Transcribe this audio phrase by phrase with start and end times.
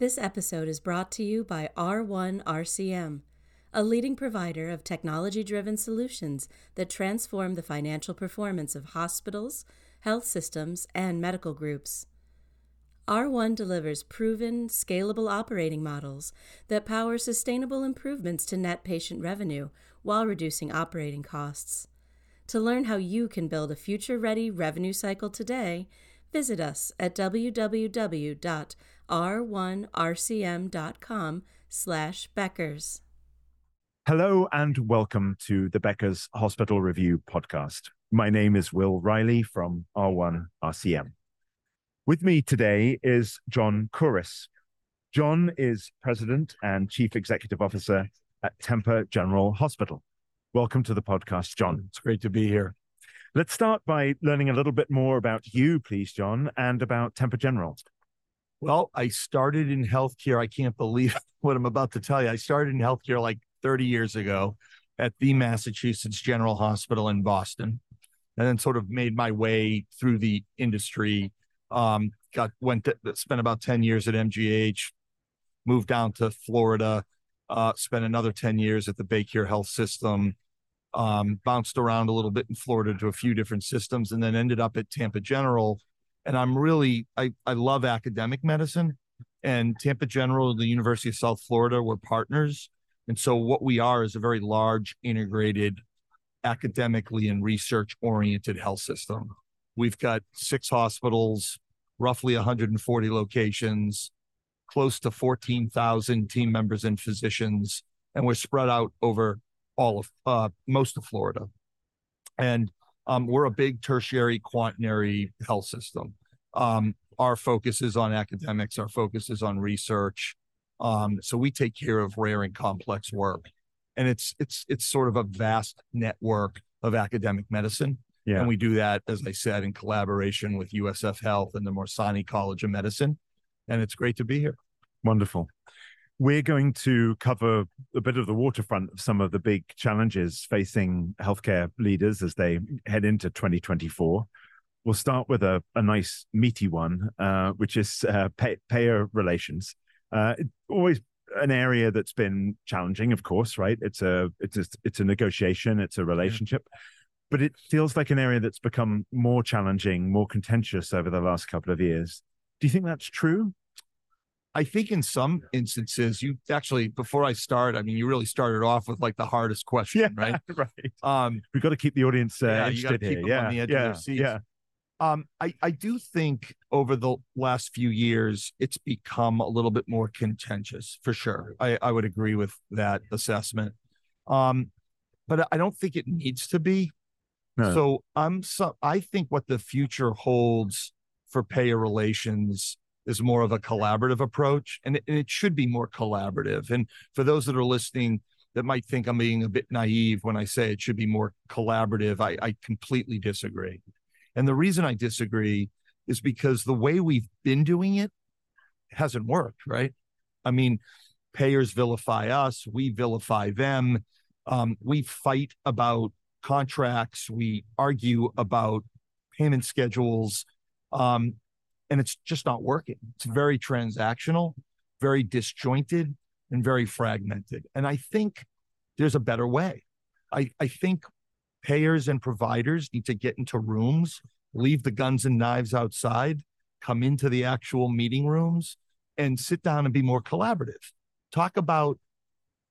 [0.00, 3.20] This episode is brought to you by R1 RCM,
[3.74, 9.66] a leading provider of technology driven solutions that transform the financial performance of hospitals,
[10.00, 12.06] health systems, and medical groups.
[13.06, 16.32] R1 delivers proven, scalable operating models
[16.68, 19.68] that power sustainable improvements to net patient revenue
[20.00, 21.88] while reducing operating costs.
[22.46, 25.90] To learn how you can build a future ready revenue cycle today,
[26.32, 27.14] visit us at
[29.10, 33.00] www.r1rcm.com slash Beckers.
[34.06, 37.90] Hello and welcome to the Becker's Hospital Review podcast.
[38.10, 41.12] My name is Will Riley from R1 RCM.
[42.06, 44.48] With me today is John Couris.
[45.12, 48.08] John is President and Chief Executive Officer
[48.42, 50.02] at Tampa General Hospital.
[50.54, 51.84] Welcome to the podcast, John.
[51.88, 52.74] It's great to be here.
[53.34, 57.36] Let's start by learning a little bit more about you, please, John, and about Tampa
[57.36, 57.76] General.
[58.60, 60.38] Well, I started in healthcare.
[60.38, 62.28] I can't believe what I'm about to tell you.
[62.28, 64.56] I started in healthcare like 30 years ago
[64.98, 67.80] at the Massachusetts General Hospital in Boston,
[68.36, 71.32] and then sort of made my way through the industry.
[71.70, 74.92] Um, got went to, spent about 10 years at MGH,
[75.64, 77.04] moved down to Florida,
[77.48, 80.36] uh, spent another 10 years at the Baycare Health System,
[80.92, 84.36] um, bounced around a little bit in Florida to a few different systems, and then
[84.36, 85.80] ended up at Tampa General.
[86.24, 88.98] And I'm really, I, I love academic medicine.
[89.42, 92.68] And Tampa General, and the University of South Florida, we're partners.
[93.08, 95.80] And so what we are is a very large, integrated,
[96.44, 99.30] academically and research oriented health system.
[99.76, 101.58] We've got six hospitals,
[101.98, 104.10] roughly 140 locations,
[104.66, 107.82] close to 14,000 team members and physicians,
[108.14, 109.40] and we're spread out over
[109.76, 111.48] all of uh, most of Florida.
[112.38, 112.70] And
[113.06, 116.14] um, we're a big tertiary quaternary health system.
[116.54, 118.78] Um, our focus is on academics.
[118.78, 120.36] Our focus is on research.
[120.80, 123.46] Um, so we take care of rare and complex work,
[123.96, 127.98] and it's it's it's sort of a vast network of academic medicine.
[128.24, 128.38] Yeah.
[128.40, 132.26] And we do that, as I said, in collaboration with USF Health and the Morsani
[132.26, 133.18] College of Medicine.
[133.68, 134.56] And it's great to be here.
[135.04, 135.48] Wonderful.
[136.20, 137.64] We're going to cover
[137.96, 142.34] a bit of the waterfront of some of the big challenges facing healthcare leaders as
[142.34, 144.26] they head into 2024.
[144.84, 149.74] We'll start with a, a nice meaty one, uh, which is uh, pay, payer relations.
[150.12, 150.34] Uh,
[150.68, 151.00] always
[151.36, 153.78] an area that's been challenging, of course, right?
[153.80, 156.78] It's a it's a, it's a negotiation, it's a relationship, yeah.
[157.30, 161.46] but it feels like an area that's become more challenging, more contentious over the last
[161.46, 162.20] couple of years.
[162.60, 163.54] Do you think that's true?
[164.54, 168.64] I think in some instances, you actually before I start, I mean, you really started
[168.64, 170.40] off with like the hardest question, yeah, right?
[170.56, 170.92] Right.
[171.02, 173.28] Um, we've got to keep the audience uh, yeah, interested keep here.
[173.28, 174.20] yeah, on the edge yeah, of their seats.
[174.20, 174.38] yeah.
[174.98, 179.84] Um, I I do think over the last few years, it's become a little bit
[179.88, 181.54] more contentious for sure.
[181.58, 183.74] I I would agree with that assessment.
[184.26, 184.70] Um,
[185.26, 186.90] but I don't think it needs to be.
[187.56, 187.72] No.
[187.72, 190.92] So I'm so I think what the future holds
[191.28, 195.66] for payer relations is more of a collaborative approach and it, and it, should be
[195.66, 196.70] more collaborative.
[196.70, 198.20] And for those that are listening
[198.54, 201.32] that might think i'm being a bit naive when i say it should be more
[201.48, 203.80] collaborative i, I completely disagree.
[204.36, 205.70] And the reason i disagree
[206.06, 208.10] is because the way we've been doing it
[208.90, 209.92] hasn't worked right?
[210.44, 210.80] I mean
[211.32, 214.04] payers vilify us we vilify them
[214.46, 216.12] um, we fight about
[216.42, 218.84] contracts we argue about
[219.38, 220.44] payment schedules
[220.92, 221.34] um,
[221.90, 222.96] and it's just not working.
[223.16, 224.54] It's very transactional,
[225.00, 226.16] very disjointed,
[226.50, 227.66] and very fragmented.
[227.74, 228.44] And I think
[228.96, 229.84] there's a better way.
[230.32, 231.04] I, I think
[231.62, 234.22] payers and providers need to get into rooms,
[234.54, 236.42] leave the guns and knives outside,
[236.80, 238.76] come into the actual meeting rooms,
[239.18, 240.92] and sit down and be more collaborative.
[241.32, 241.98] Talk about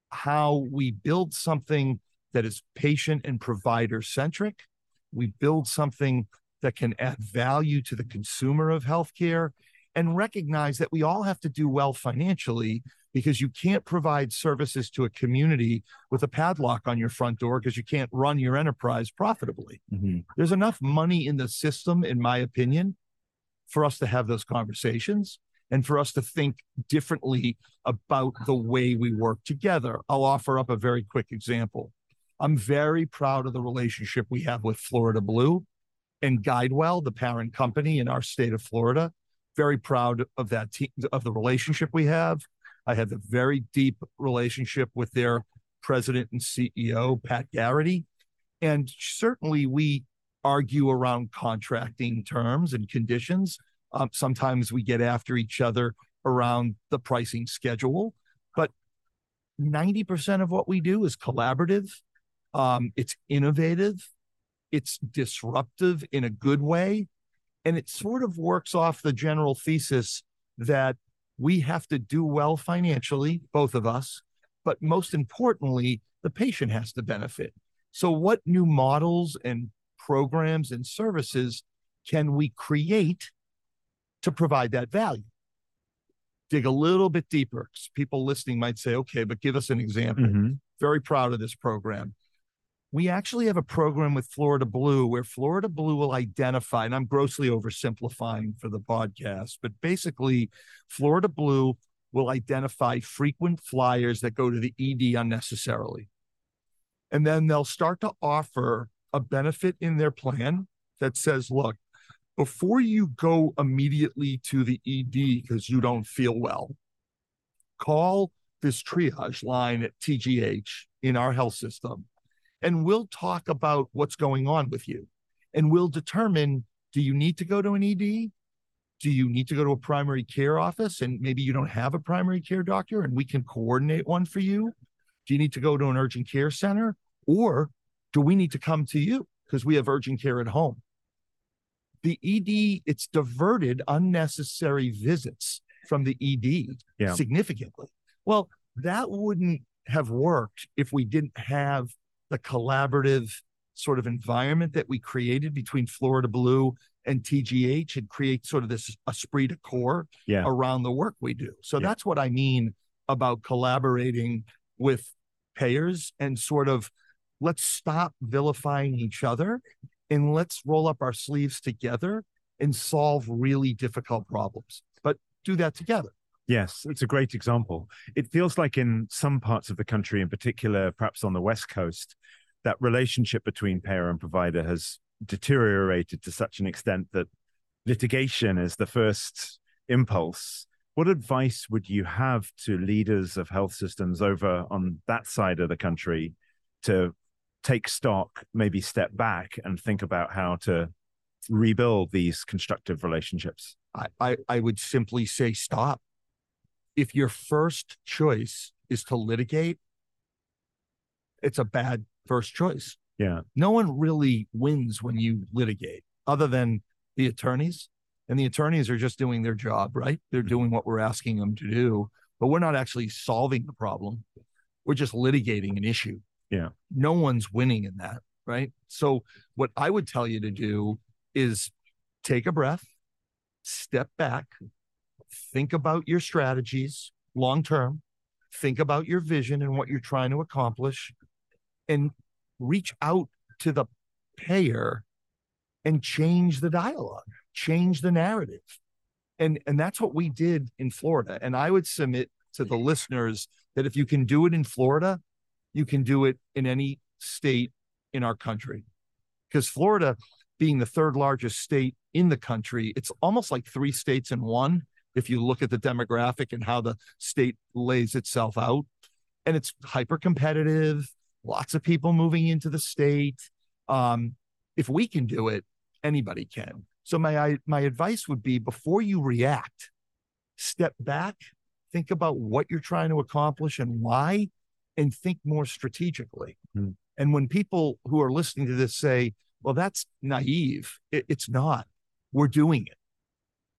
[0.09, 1.99] how we build something
[2.33, 4.63] that is patient and provider centric.
[5.13, 6.27] We build something
[6.61, 9.51] that can add value to the consumer of healthcare
[9.95, 14.89] and recognize that we all have to do well financially because you can't provide services
[14.91, 18.55] to a community with a padlock on your front door because you can't run your
[18.55, 19.81] enterprise profitably.
[19.91, 20.19] Mm-hmm.
[20.37, 22.97] There's enough money in the system, in my opinion,
[23.67, 25.39] for us to have those conversations
[25.71, 26.57] and for us to think
[26.87, 29.99] differently about the way we work together.
[30.07, 31.91] I'll offer up a very quick example.
[32.39, 35.65] I'm very proud of the relationship we have with Florida Blue
[36.21, 39.11] and Guidewell, the parent company in our state of Florida.
[39.55, 42.41] Very proud of that team, of the relationship we have.
[42.87, 45.45] I have a very deep relationship with their
[45.81, 48.05] president and CEO, Pat Geraghty.
[48.61, 50.03] And certainly we
[50.43, 53.57] argue around contracting terms and conditions.
[53.91, 55.95] Um, sometimes we get after each other
[56.25, 58.13] around the pricing schedule,
[58.55, 58.71] but
[59.59, 61.89] 90% of what we do is collaborative.
[62.53, 64.09] Um, it's innovative,
[64.71, 67.07] it's disruptive in a good way.
[67.65, 70.23] And it sort of works off the general thesis
[70.57, 70.95] that
[71.37, 74.21] we have to do well financially, both of us,
[74.65, 77.53] but most importantly, the patient has to benefit.
[77.91, 81.63] So, what new models and programs and services
[82.07, 83.31] can we create
[84.21, 85.23] to provide that value?
[86.49, 87.69] Dig a little bit deeper.
[87.95, 90.25] People listening might say, okay, but give us an example.
[90.25, 90.51] Mm-hmm.
[90.79, 92.15] Very proud of this program.
[92.91, 97.05] We actually have a program with Florida Blue where Florida Blue will identify, and I'm
[97.05, 100.49] grossly oversimplifying for the podcast, but basically,
[100.87, 101.77] Florida Blue
[102.11, 106.09] will identify frequent flyers that go to the ED unnecessarily.
[107.11, 110.67] And then they'll start to offer a benefit in their plan
[110.99, 111.75] that says, look,
[112.37, 116.75] before you go immediately to the ED because you don't feel well,
[117.77, 118.31] call
[118.61, 120.69] this triage line at TGH
[121.01, 122.05] in our health system,
[122.61, 125.07] and we'll talk about what's going on with you.
[125.53, 128.31] And we'll determine do you need to go to an ED?
[128.99, 131.01] Do you need to go to a primary care office?
[131.01, 134.39] And maybe you don't have a primary care doctor and we can coordinate one for
[134.39, 134.73] you.
[135.25, 136.95] Do you need to go to an urgent care center?
[137.27, 137.69] Or
[138.11, 140.81] do we need to come to you because we have urgent care at home?
[142.01, 147.13] The ED, it's diverted unnecessary visits from the ED yeah.
[147.13, 147.87] significantly.
[148.25, 151.89] Well, that wouldn't have worked if we didn't have
[152.29, 153.31] the collaborative
[153.73, 156.73] sort of environment that we created between Florida Blue
[157.05, 160.43] and TGH and create sort of this esprit de corps yeah.
[160.45, 161.51] around the work we do.
[161.63, 161.87] So yeah.
[161.87, 162.73] that's what I mean
[163.07, 164.43] about collaborating
[164.77, 165.09] with
[165.55, 166.91] payers and sort of
[167.41, 169.61] let's stop vilifying each other
[170.09, 172.23] and let's roll up our sleeves together
[172.59, 176.09] and solve really difficult problems, but do that together.
[176.49, 177.87] Yes, it's a great example.
[178.15, 181.69] It feels like in some parts of the country, in particular, perhaps on the West
[181.69, 182.15] Coast,
[182.63, 187.27] that relationship between payer and provider has deteriorated to such an extent that
[187.85, 189.59] litigation is the first
[189.89, 190.65] impulse.
[190.95, 195.69] What advice would you have to leaders of health systems over on that side of
[195.69, 196.33] the country
[196.81, 197.13] to
[197.63, 200.89] take stock, maybe step back and think about how to
[201.47, 203.75] rebuild these constructive relationships?
[203.93, 206.01] I, I, I would simply say stop.
[206.99, 209.77] If your first choice is to litigate,
[211.41, 212.97] it's a bad first choice.
[213.17, 213.41] Yeah.
[213.55, 216.81] No one really wins when you litigate, other than
[217.15, 217.87] the attorneys.
[218.27, 220.19] And the attorneys are just doing their job, right?
[220.31, 220.49] They're mm-hmm.
[220.49, 222.09] doing what we're asking them to do,
[222.39, 224.25] but we're not actually solving the problem.
[224.85, 226.19] We're just litigating an issue.
[226.49, 226.69] Yeah.
[226.93, 228.21] No one's winning in that.
[228.45, 228.73] Right.
[228.87, 229.23] So,
[229.55, 230.99] what I would tell you to do
[231.35, 231.71] is
[232.23, 232.83] take a breath,
[233.61, 234.47] step back,
[235.31, 238.01] think about your strategies long term,
[238.53, 241.13] think about your vision and what you're trying to accomplish,
[241.87, 242.11] and
[242.59, 243.29] reach out
[243.59, 243.85] to the
[244.37, 245.03] payer
[245.85, 248.61] and change the dialogue, change the narrative.
[249.37, 251.39] And, and that's what we did in Florida.
[251.41, 255.19] And I would submit to the listeners that if you can do it in Florida,
[255.73, 257.71] you can do it in any state
[258.11, 258.83] in our country.
[259.49, 260.17] Because Florida,
[260.57, 264.83] being the third largest state in the country, it's almost like three states in one.
[265.15, 268.85] If you look at the demographic and how the state lays itself out,
[269.45, 271.09] and it's hyper competitive,
[271.43, 273.49] lots of people moving into the state.
[273.87, 274.35] Um,
[274.77, 275.65] if we can do it,
[276.03, 276.85] anybody can.
[277.03, 279.89] So my my advice would be before you react,
[280.57, 281.35] step back,
[281.91, 284.49] think about what you're trying to accomplish and why,
[284.95, 286.57] and think more strategically.
[286.77, 286.95] Mm.
[287.17, 291.87] And when people who are listening to this say, well, that's naive, it, it's not.
[292.31, 292.98] We're doing it.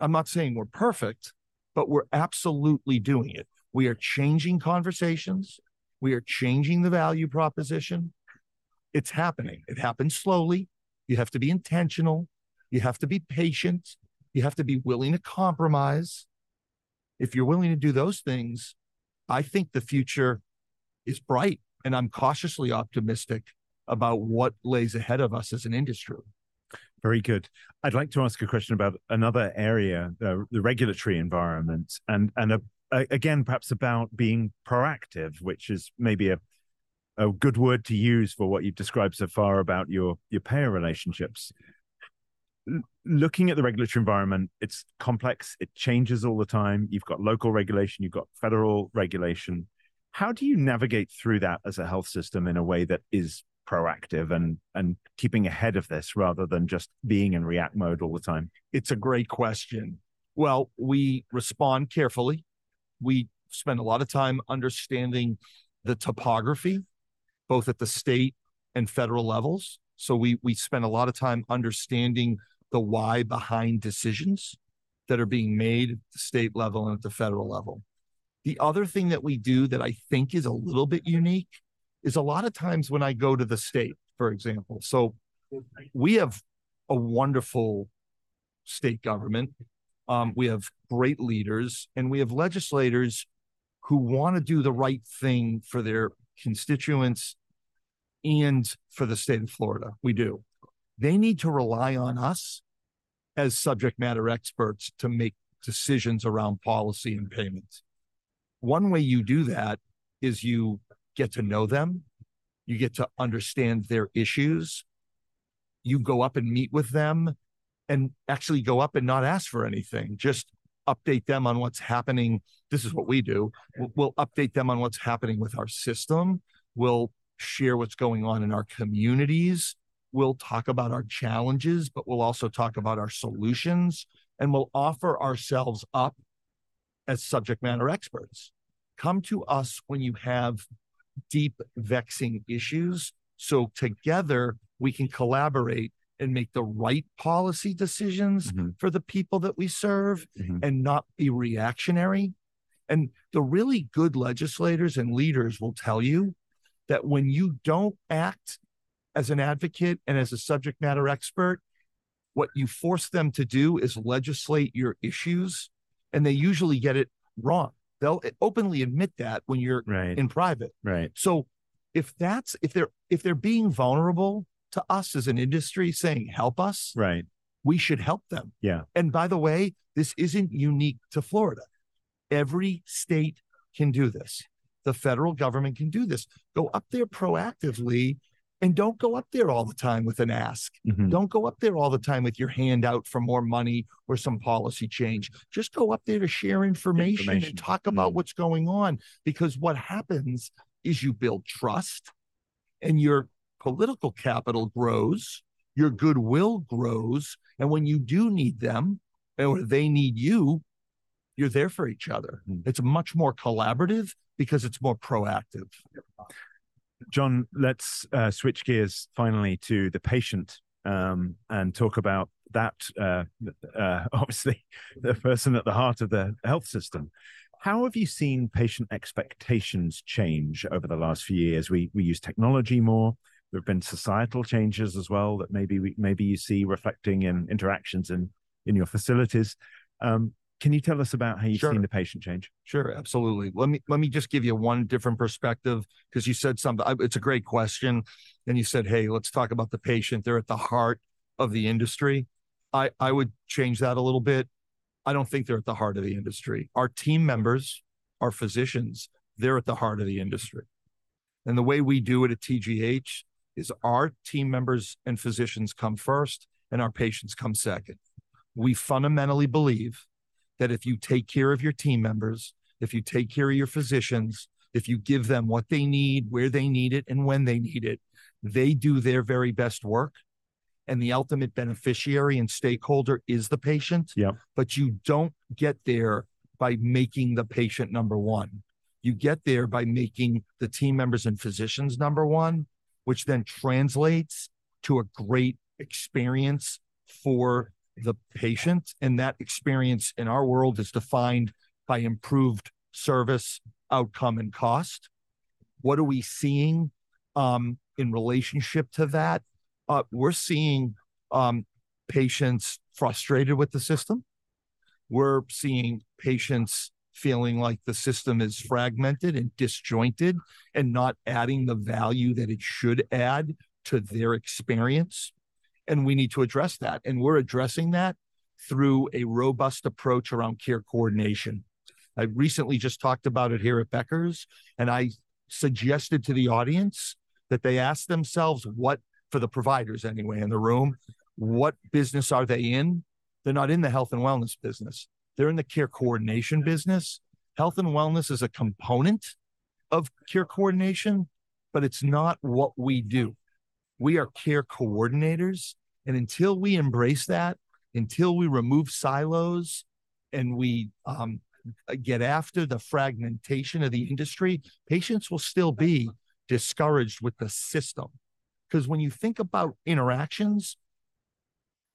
[0.01, 1.33] I'm not saying we're perfect,
[1.75, 3.47] but we're absolutely doing it.
[3.73, 5.61] We are changing conversations.
[6.01, 8.13] We are changing the value proposition.
[8.93, 9.63] It's happening.
[9.69, 10.69] It happens slowly.
[11.07, 12.29] You have to be intentional.
[12.71, 13.97] You have to be patient.
[14.33, 16.27] You have to be willing to compromise.
[17.19, 18.75] If you're willing to do those things,
[19.29, 20.41] I think the future
[21.05, 23.45] is bright and I'm cautiously optimistic
[23.87, 26.17] about what lays ahead of us as an industry.
[27.03, 27.49] Very good.
[27.83, 32.53] I'd like to ask a question about another area, uh, the regulatory environment, and and
[32.53, 32.61] a,
[32.93, 36.39] a, again perhaps about being proactive, which is maybe a
[37.17, 40.71] a good word to use for what you've described so far about your your payer
[40.71, 41.53] relationships.
[43.05, 45.57] Looking at the regulatory environment, it's complex.
[45.59, 46.87] It changes all the time.
[46.91, 49.67] You've got local regulation, you've got federal regulation
[50.13, 53.45] how do you navigate through that as a health system in a way that is
[53.71, 58.13] proactive and and keeping ahead of this rather than just being in react mode all
[58.13, 58.51] the time?
[58.73, 59.99] It's a great question.
[60.35, 62.45] Well, we respond carefully.
[63.01, 65.39] We spend a lot of time understanding
[65.85, 66.81] the topography,
[67.49, 68.35] both at the state
[68.75, 69.79] and federal levels.
[69.97, 72.39] So we we spend a lot of time understanding
[72.73, 74.55] the why behind decisions
[75.09, 77.83] that are being made at the state level and at the federal level.
[78.45, 81.49] The other thing that we do that I think is a little bit unique
[82.03, 84.79] is a lot of times when I go to the state, for example.
[84.83, 85.15] So
[85.93, 86.43] we have
[86.89, 87.89] a wonderful
[88.65, 89.51] state government.
[90.09, 93.27] Um, we have great leaders and we have legislators
[93.85, 96.11] who want to do the right thing for their
[96.43, 97.37] constituents
[98.25, 99.93] and for the state of Florida.
[100.03, 100.43] We do.
[100.99, 102.63] They need to rely on us
[103.37, 107.83] as subject matter experts to make decisions around policy and payments.
[108.61, 109.79] One way you do that
[110.21, 110.81] is you
[111.17, 112.03] get to know them,
[112.67, 114.85] you get to understand their issues,
[115.83, 117.37] you go up and meet with them
[117.89, 120.53] and actually go up and not ask for anything, just
[120.89, 122.41] update them on what's happening.
[122.71, 123.51] This is what we do.
[123.95, 126.43] We'll, update them on what's happening with our system.
[126.75, 129.77] We'll share what's going on in our communities.
[130.13, 134.07] We'll talk about our challenges, but we'll also talk about our solutions
[134.39, 136.17] and we'll offer ourselves up
[137.07, 138.53] as subject matter experts.
[138.97, 140.67] Come to us when you have
[141.31, 143.13] deep, vexing issues.
[143.37, 148.79] So together we can collaborate and make the right policy decisions Mhm.
[148.79, 150.63] for the people that we serve Mhm.
[150.63, 152.35] and not be reactionary.
[152.89, 156.35] And the really good legislators and leaders will tell you
[156.89, 158.59] that when you don't act
[159.15, 161.63] as an advocate and as a subject matter expert,
[162.35, 165.71] what you force them to do is legislate your issues,
[166.13, 167.73] and they usually get it wrong.
[168.01, 170.19] They'll openly admit that when you're Right.
[170.19, 170.73] in private.
[170.83, 171.11] right.
[171.15, 171.47] So
[171.95, 176.59] if that's if they're if they're being vulnerable to us as an industry saying help
[176.61, 177.25] us, Right.
[177.65, 178.53] we should help them.
[178.61, 178.83] Yeah.
[178.95, 181.63] And by the way, this isn't unique to Florida.
[182.31, 183.43] Every state
[183.77, 184.43] can do this.
[184.85, 186.27] The federal government can do this.
[186.55, 188.19] Go up there proactively
[188.63, 190.73] and don't go up there all the time with an ask.
[190.87, 191.11] Mhm.
[191.11, 194.17] Don't go up there all the time with your hand out for more money or
[194.17, 195.31] some policy change.
[195.51, 197.49] Just go up there to share information, Information.
[197.51, 198.15] and talk about Mm.
[198.17, 198.99] what's going on.
[199.25, 200.51] Because what happens
[200.85, 202.11] is you build trust
[202.83, 203.29] and your
[203.61, 205.43] political capital grows,
[205.75, 207.37] your goodwill grows.
[207.59, 209.01] And when you do need them
[209.39, 210.63] or they need you,
[211.37, 212.43] you're there for each other.
[212.49, 212.67] Mm.
[212.67, 215.71] It's much more collaborative because it's more proactive.
[217.09, 222.75] John, let's uh, switch gears finally to the patient um, and talk about that.
[223.01, 223.25] Uh,
[223.77, 224.65] uh, obviously,
[225.01, 227.11] the person at the heart of the health system.
[227.61, 231.71] How have you seen patient expectations change over the last few years?
[231.71, 233.17] We we use technology more.
[233.53, 237.49] There have been societal changes as well that maybe we, maybe you see reflecting in
[237.51, 238.31] interactions in
[238.67, 239.57] in your facilities.
[240.01, 241.73] Um, can you tell us about how you've Sure.
[241.73, 242.51] seen the patient change?
[242.65, 243.51] Sure, absolutely.
[243.55, 246.87] Let me let me just give you one different perspective because you said something.
[247.01, 248.03] It's a great question,
[248.47, 250.25] and you said, "Hey, let's talk about the patient.
[250.25, 251.01] They're at the heart
[251.39, 252.27] of the industry."
[252.73, 254.49] I I would change that a little bit.
[255.07, 256.71] I don't think they're at the heart of the industry.
[256.75, 257.83] Our team members,
[258.21, 260.67] our physicians, they're at the heart of the industry.
[261.47, 263.25] And the way we do it at TGH
[263.57, 267.99] is our team members and physicians come first, and our patients come second.
[268.55, 270.07] We fundamentally believe
[270.61, 273.67] that if you take care of your team members, if you take care of your
[273.67, 277.59] physicians, if you give them what they need, where they need it, and when they
[277.59, 278.01] need it,
[278.43, 280.15] they do their very best work.
[280.87, 284.13] And the ultimate beneficiary and stakeholder is the patient.
[284.17, 284.37] Yep.
[284.55, 286.27] But you don't get there
[286.59, 288.63] by making the patient number one.
[289.03, 292.67] You get there by making the team members and physicians number one,
[293.05, 294.51] which then translates
[294.83, 298.95] to a great experience for the patient.
[299.01, 301.53] And that experience in our world is defined
[301.87, 305.09] by improved service, outcome, and cost.
[305.81, 306.91] What are we seeing
[307.37, 309.43] um, in relationship to that?
[309.89, 310.95] Uh, we're seeing
[311.33, 311.67] um,
[312.09, 314.25] patients frustrated with the system.
[315.09, 320.37] We're seeing patients feeling like the system is fragmented and disjointed
[320.75, 325.33] and not adding the value that it should add to their experience.
[325.91, 327.03] And we need to address that.
[327.05, 328.17] And we're addressing that
[328.69, 331.65] through a robust approach around care coordination.
[332.17, 334.47] I recently just talked about it here at Becker's,
[334.79, 335.11] and I
[335.49, 337.17] suggested to the audience
[337.49, 339.01] that they ask themselves what,
[339.33, 340.97] for the providers anyway in the room,
[341.37, 343.03] what business are they in?
[343.45, 345.09] They're not in the health and wellness business.
[345.37, 347.21] They're in the care coordination business.
[347.57, 349.27] Health and wellness is a component
[349.91, 351.29] of care coordination,
[351.73, 353.37] but it's not what we do.
[353.99, 355.75] We are care coordinators.
[356.07, 357.59] And until we embrace that,
[357.95, 359.85] until we remove silos,
[360.33, 361.41] and we um,
[362.03, 366.11] get after the fragmentation of the industry, patients will still be
[366.49, 368.07] discouraged with the system.
[368.69, 370.77] Because when you think about interactions,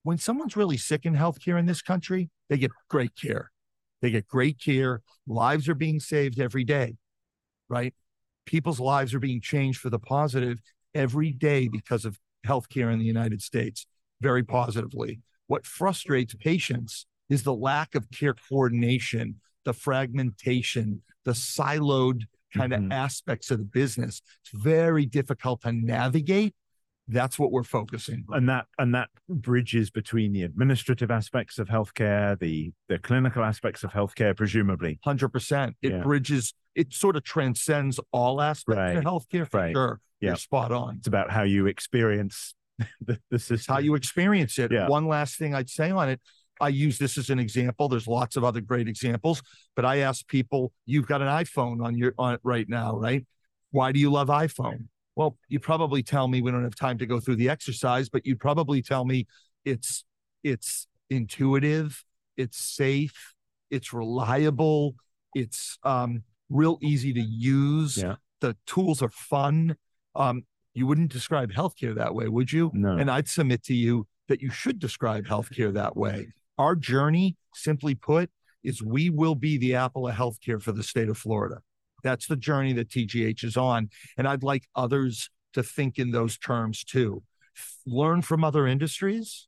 [0.03, 3.51] when someone's really sick in healthcare in this country, they get great care.
[4.01, 5.01] They get great care.
[5.25, 6.97] Lives are being saved every day,
[7.69, 7.93] right?
[8.45, 10.59] People's lives are being changed for the positive
[10.93, 13.87] every day because of healthcare in the United States,
[14.21, 15.21] very positively.
[15.47, 22.85] What frustrates patients is the lack of care coordination, the fragmentation, the siloed kind Mhm.
[22.85, 24.21] of aspects of the business.
[24.41, 26.55] It's very difficult to navigate.
[27.07, 28.37] That's what we're focusing on.
[28.37, 33.83] and that and that bridges between the administrative aspects of healthcare, the the clinical aspects
[33.83, 34.99] of healthcare, presumably.
[35.03, 35.75] Hundred percent.
[35.83, 36.01] It Yeah.
[36.01, 36.53] bridges.
[36.73, 38.97] It sort of transcends all aspects Right.
[38.97, 39.47] of healthcare.
[39.49, 39.73] For Right.
[39.73, 40.29] sure, Yeah.
[40.31, 40.97] you're spot on.
[40.97, 42.55] It's about how you experience
[43.01, 44.71] the, is how you experience it.
[44.71, 44.87] Yeah.
[44.87, 46.21] One last thing I'd say on it.
[46.61, 47.89] I use this as an example.
[47.89, 49.41] There's lots of other great examples,
[49.75, 53.25] but I ask people, you've got an iPhone on your on it right now, right?
[53.71, 54.87] Why do you love iPhone?
[55.17, 58.25] Well, you probably tell me we don't have time to go through the exercise, but
[58.25, 59.27] you'd probably tell me
[59.65, 60.05] it's
[60.43, 62.03] it's intuitive,
[62.37, 63.33] it's safe,
[63.69, 64.95] it's reliable,
[65.33, 67.97] it's um real easy to use.
[67.97, 68.15] Yeah.
[68.41, 69.75] The tools are fun.
[70.15, 70.43] Um,
[70.75, 72.69] you wouldn't describe healthcare that way, would you?
[72.73, 72.97] No.
[72.97, 76.27] And I'd submit to you that you should describe healthcare that way.
[76.57, 78.29] Our journey, simply put,
[78.63, 81.61] is we will be the apple of healthcare for the state of Florida.
[82.03, 83.89] That's the journey that TGH is on.
[84.17, 87.23] And I'd like others to think in those terms too.
[87.85, 89.47] Learn from other industries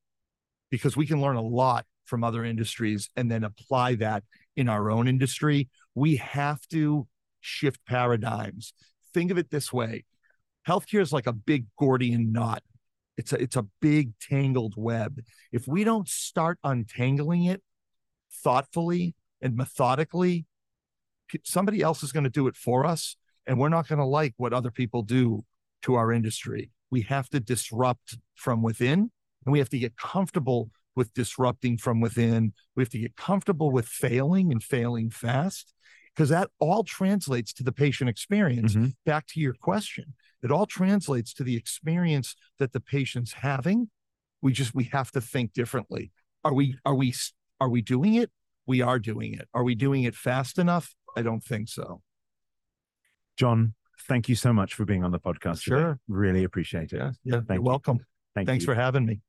[0.71, 4.23] because we can learn a lot from other industries and then apply that
[4.55, 5.69] in our own industry.
[5.93, 7.07] We have to
[7.41, 8.73] shift paradigms.
[9.13, 10.05] Think of it this way
[10.67, 12.63] healthcare is like a big Gordian knot.
[13.17, 15.21] It's a it's a big tangled web.
[15.51, 17.61] If we don't start untangling it
[18.43, 20.45] thoughtfully and methodically,
[21.43, 24.33] somebody else is going to do it for us, and we're not going to like
[24.37, 25.43] what other people do
[25.83, 26.71] to our industry.
[26.91, 29.11] We have to disrupt from within,
[29.45, 32.53] and we have to get comfortable with disrupting from within.
[32.75, 35.73] We have to get comfortable with failing and failing fast,
[36.15, 38.75] because that all translates to the patient experience.
[38.75, 38.95] Mhm.
[39.05, 43.89] Back to your question, it all translates to the experience that the patient's having.
[44.41, 46.11] We just we have to think differently.
[46.43, 47.13] Are we are we
[47.59, 48.29] are we doing it?
[48.65, 49.47] We are doing it.
[49.53, 50.93] Are we doing it fast enough?
[51.15, 52.01] I don't think so.
[53.37, 53.73] John,
[54.07, 55.63] thank you so much for being on the podcast.
[55.63, 55.77] today.
[55.77, 55.99] Sure.
[56.07, 56.97] Really appreciate it.
[56.97, 57.33] Yeah, yeah.
[57.35, 57.61] Thank You're you.
[57.63, 57.99] welcome.
[58.35, 58.73] Thank Thanks you.
[58.73, 59.21] for having me.